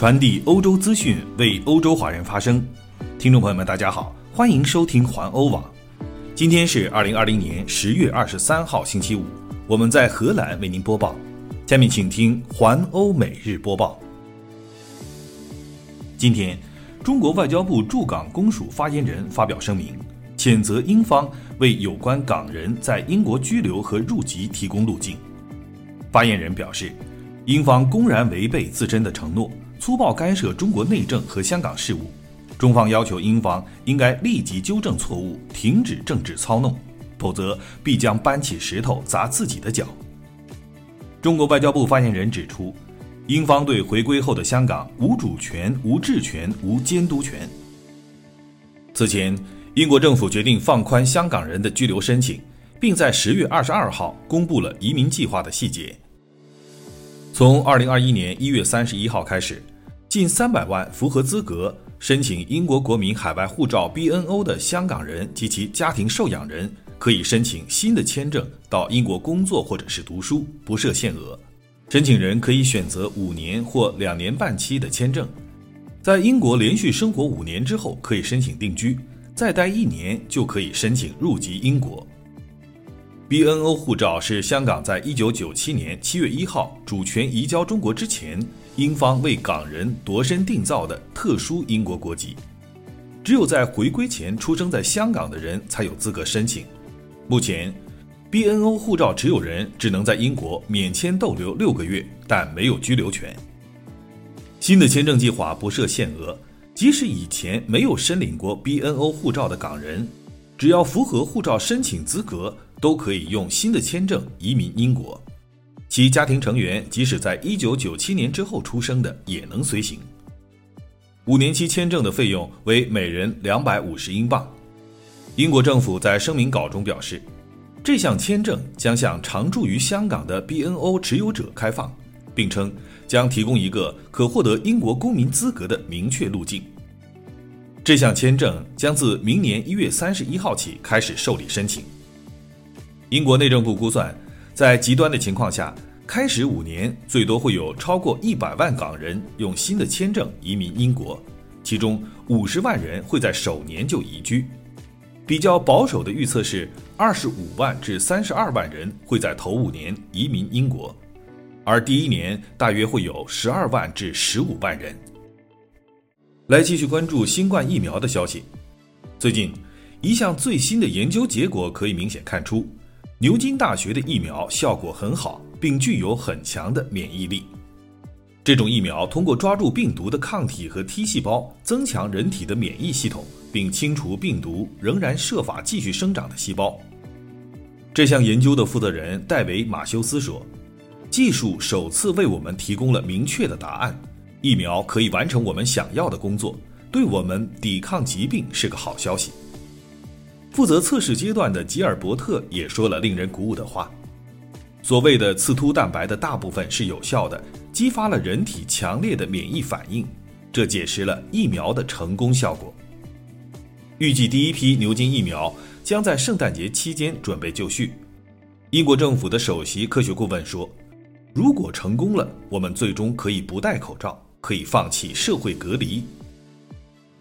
[0.00, 2.66] 传递欧洲资讯，为欧洲华人发声。
[3.18, 5.62] 听众朋友们，大家好，欢迎收听环欧网。
[6.34, 9.22] 今天是二零二零年十月二十三号，星期五。
[9.66, 11.14] 我们在荷兰为您播报。
[11.66, 14.00] 下面请听环欧每日播报。
[16.16, 16.58] 今天，
[17.04, 19.94] 中国外交部驻港公署发言人发表声明，
[20.34, 25.18] 谴责英方为有关港人在英国居留和入籍提供路径。
[26.10, 26.90] 发言人表示，
[27.44, 29.52] 英方公然违背自身的承诺。
[29.80, 32.12] 粗暴干涉中国内政和香港事务，
[32.58, 36.78] 中方要求英方应该立即纠正错误，停止政治操弄，
[37.18, 39.86] 否则必将搬起石头砸自己的脚。
[41.22, 42.74] 中国外交部发言人指出，
[43.26, 47.48] 英方对回归后的香港无主权、无治权、无监督权。
[48.92, 49.34] 此前，
[49.72, 52.38] 英国政府决定放宽香港人的居留申请，
[52.78, 55.96] 并在十月二十二号公布了移民计划的细节。
[57.40, 59.62] 从二零二一年一月三十一号开始，
[60.10, 71.40] 近三百万符合资格申请英国国民海外护照 （BNO） 的香港人及其家庭受养人，可以申请新的签证到英国工作或者是读书，不设限额。
[71.88, 75.26] 申请人可以选择五年或两年半期的签证，
[76.02, 78.98] 在英国连续生活五年之后可以申请定居，
[79.34, 82.06] 再待一年就可以申请入籍英国。
[83.30, 92.34] BNO 护照是香港在一九九七年七月一号主权移交中国之前，英方为港人度身订造的特殊英国国籍。
[93.22, 96.64] 只有在回归前出生在香港的人才有资格申请。
[97.28, 97.72] 目前
[98.32, 103.32] ，BNO 护照持有人只能在英国免签逗留六个月，但没有居留权。
[104.58, 106.36] 新的签证计划不设限额，
[106.74, 110.08] 即使以前没有申领过 BNO 护照的港人，
[110.60, 112.56] 只要符合护照申请资格。
[112.80, 115.22] 都可以用新的签证移民英国，
[115.86, 120.00] 其家庭成员即使在一九九七年之后出生的也能随行。
[121.26, 124.50] 五年期签证的费用为每人两百五十英镑。
[125.36, 127.22] 英国政府在声明稿中表示，
[127.84, 131.94] 这项签证将向常驻于香港的 BNO 持有者开放，
[132.34, 132.72] 并称
[133.06, 136.62] 将提供一个可获得英国公民资格的明确路径。
[137.90, 141.82] 这项签证将自明年一月三十一号起开始受理申请。
[143.08, 144.16] 英国内政部估算，
[144.54, 145.74] 在极端的情况下，
[146.06, 151.20] 开始五年最多会有超过一百万港人用新的签证移民英国，
[151.64, 154.46] 其中五十万人会在首年就移居。
[155.26, 160.94] 比较保守的预测是，二十五万至三十二万人会在头五年移民英国，
[161.64, 164.94] 而第一年大约会有十二万至十五万人。
[166.50, 168.42] 来继续关注新冠疫苗的消息。
[169.20, 169.52] 最近，
[170.00, 172.66] 一项最新的研究结果可以明显看出。
[173.18, 177.44] 牛津大学的疫苗效果很好，并具有很强的免疫力。
[178.42, 186.76] 这种疫苗通过抓住病毒的抗体和 T 细胞，增强人体的免疫系统，并清除病毒仍然设法继续生长的细胞。
[187.94, 190.44] 这项研究的负责人戴维·马修斯说
[191.10, 193.96] ：“技术首次为我们提供了明确的答案，
[194.40, 196.58] 疫苗可以完成我们想要的工作，
[196.90, 199.30] 对我们抵抗疾病是个好消息。”
[200.52, 203.90] 负责测试阶段的吉尔伯特也说了令人鼓舞的话
[204.82, 207.42] ：“所谓的刺突蛋白的大部分是有效的，
[207.72, 210.04] 激发了人体强烈的免疫反应，
[210.52, 212.74] 这解释了疫苗的成功效果。”
[213.98, 217.92] 预计第一批牛津疫苗将在圣诞节期间准备就绪。
[218.70, 220.68] 英国政府的首席科学顾问说
[221.32, 226.02] ：“如果成功了，我们最终可以不戴口罩，可以放弃社会隔离。”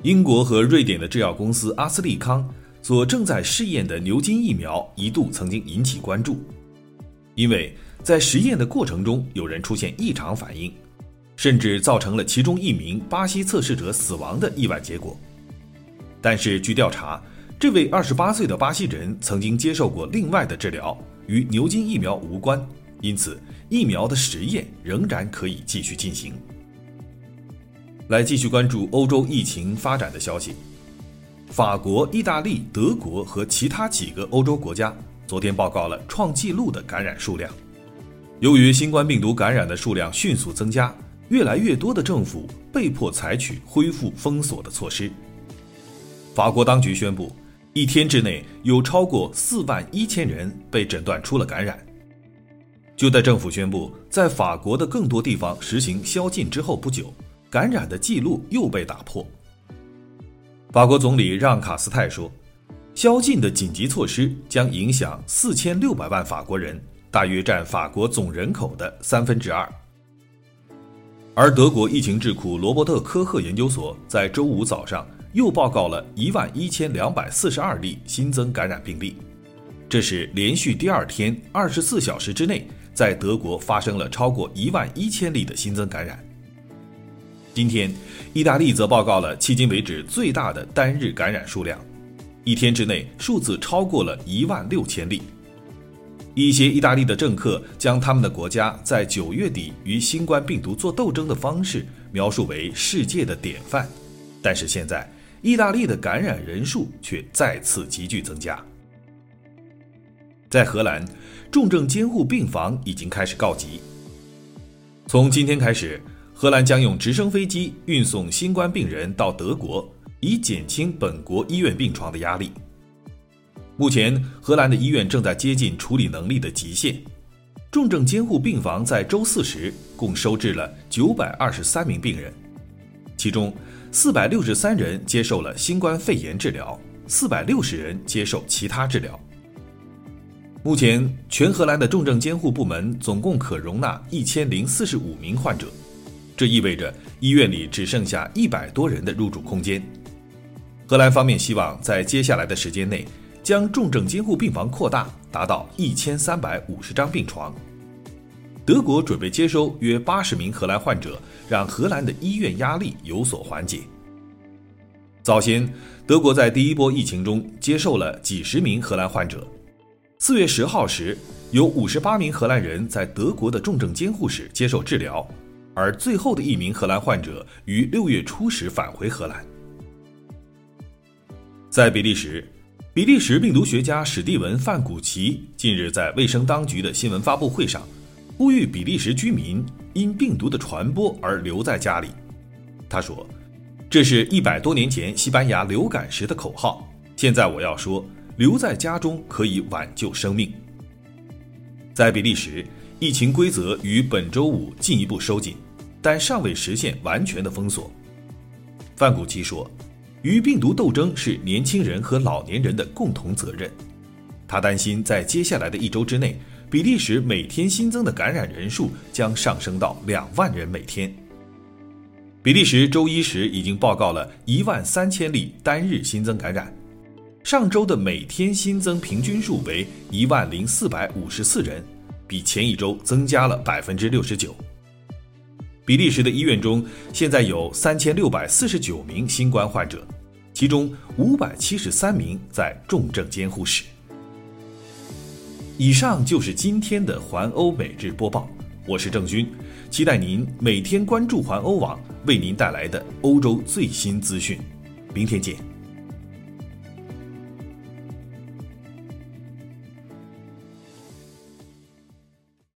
[0.03, 2.47] 英国和瑞典的制药公司阿斯利康。
[2.81, 6.41] 所正在试验的牛津疫苗一度曾经引起关注，
[7.35, 10.73] 因为在实验的过程中有人出现异常反应，
[11.35, 15.19] 甚至造成了其中一名巴西测试者死亡的意外结果。
[16.21, 17.21] 但是据调查，
[17.59, 20.97] 这位二十八岁的巴西人曾经接受过另外的治疗，
[21.27, 22.65] 与牛津疫苗无关，
[23.01, 23.37] 因此
[23.67, 26.33] 疫苗的实验仍然可以继续进行。
[28.09, 30.55] 来继续关注欧洲疫情发展的消息。
[31.45, 34.91] 法国、意大利、德国和其他几个欧洲国家
[35.27, 37.51] 昨天报告了创纪录的感染数量。
[38.39, 40.91] 由于新冠病毒感染的数量迅速增加，
[41.27, 45.11] 越来越多的政府被迫采取恢复封锁的措施。
[46.33, 47.31] 法国当局宣布，
[47.73, 51.77] 一天之内有超过四万一千人被诊断出了感染。
[52.95, 57.13] 就在政府宣布在法国的更多地方实行宵禁之后不久，
[57.49, 59.25] 感染的记录又被打破。
[60.71, 62.31] 法国总理让·卡斯泰说
[62.93, 66.79] ：“宵禁的紧急措施将影响四千六百万法国人，
[67.09, 69.67] 大约占法国总人口的三分之二。”
[71.33, 79.15] 而德国疫情智库罗伯特科赫研究所在周五早上又报告了一万一千两百四十二例新增感染病例，
[79.87, 86.23] 这是连续第二天二十四小时之内在德国发生了超过一万一千例的新增感染。
[87.59, 87.93] 今天，
[88.31, 91.77] 意大利则报告了迄今为止最大的单日感染数量，
[92.45, 95.21] 一天之内数字超过了一万六千例。
[96.35, 103.85] 一些意大利的政客将他们的国家在九月底与新冠病毒做斗争的方式描述为世界的典范，
[104.41, 105.05] 但是现在
[105.41, 108.57] 意大利的感染人数却再次急剧增加。
[110.49, 111.05] 在荷兰，
[111.51, 113.81] 重症监护病房已经开始告急。
[115.07, 116.01] 从今天开始，
[116.41, 119.85] 荷兰将用直升飞机运送新冠病人到德国，
[120.21, 122.53] 以减轻本国医院病床的压力。
[123.75, 126.97] 目前，荷兰的医院正在接近处理能力的极限。
[127.69, 132.31] 重症监护病房在周四时共收治了九百二十三名病人，
[133.17, 133.53] 其中
[133.91, 139.19] 四百六十三人接受了新冠肺炎治疗，四百六十人接受其他治疗。
[140.63, 145.67] 目前，全荷兰的重症监护部门总共可容纳一千零四十五名患者，
[146.39, 149.83] 这意味着医院里只剩下一百多人的入住空间。
[150.87, 153.05] 荷兰方面希望在接下来的时间内。
[153.41, 157.53] 将重症监护病房扩大，达到一千三百五十张病床。
[158.63, 161.19] 德国准备接收约八十名荷兰患者，
[161.49, 163.79] 让荷兰的医院压力有所缓解。
[165.23, 165.67] 早先，
[166.05, 169.47] 德国在第一波疫情中接受了几十名荷兰患者。
[170.19, 171.17] 四月十号时，
[171.51, 175.27] 有五十八名荷兰人在德国的重症监护室接受治疗，
[175.79, 179.45] 而最后的一名荷兰患者于六月初时返回荷兰。
[181.69, 182.45] 在比利时。
[182.91, 187.87] 比利时病毒学家史蒂文·范古奇近日在卫生当局的新闻发布会上，
[188.35, 192.09] 呼吁比利时居民因病毒的传播而留在家里。
[192.89, 193.25] 他说
[193.89, 196.85] ：“这是一百多年前西班牙流感时的口号，
[197.15, 198.05] 现在我要说，
[198.35, 200.51] 留在家中可以挽救生命。”
[201.93, 202.65] 在比利时，
[202.99, 205.55] 疫情规则于本周五进一步收紧，
[206.01, 207.91] 但尚未实现完全的封锁。
[208.95, 209.69] 范古奇说。
[210.21, 213.71] 与病毒斗争是年轻人和老年人的共同责任。
[214.45, 216.37] 他担心，在接下来的一周之内，
[216.69, 221.09] 比利时每天新增的感染人数将上升到两万人每天。
[222.43, 226.69] 比利时周一时已经报告了一万三千例单日新增感染，
[227.43, 231.81] 上周的每天新增平均数为一万零四百五十四人，
[232.27, 234.53] 比前一周增加了百分之六十九。
[235.89, 240.05] 比利时的医院中现在有三千六百四十九名新冠患者，
[240.53, 243.85] 其中五百七十三名在重症监护室。
[245.79, 248.47] 以上就是今天的环欧每日播报，
[248.85, 249.49] 我是郑军，
[249.89, 254.59] 期待您每天关注环欧网为您带来的欧洲最新资讯，
[255.11, 255.68] 明天见。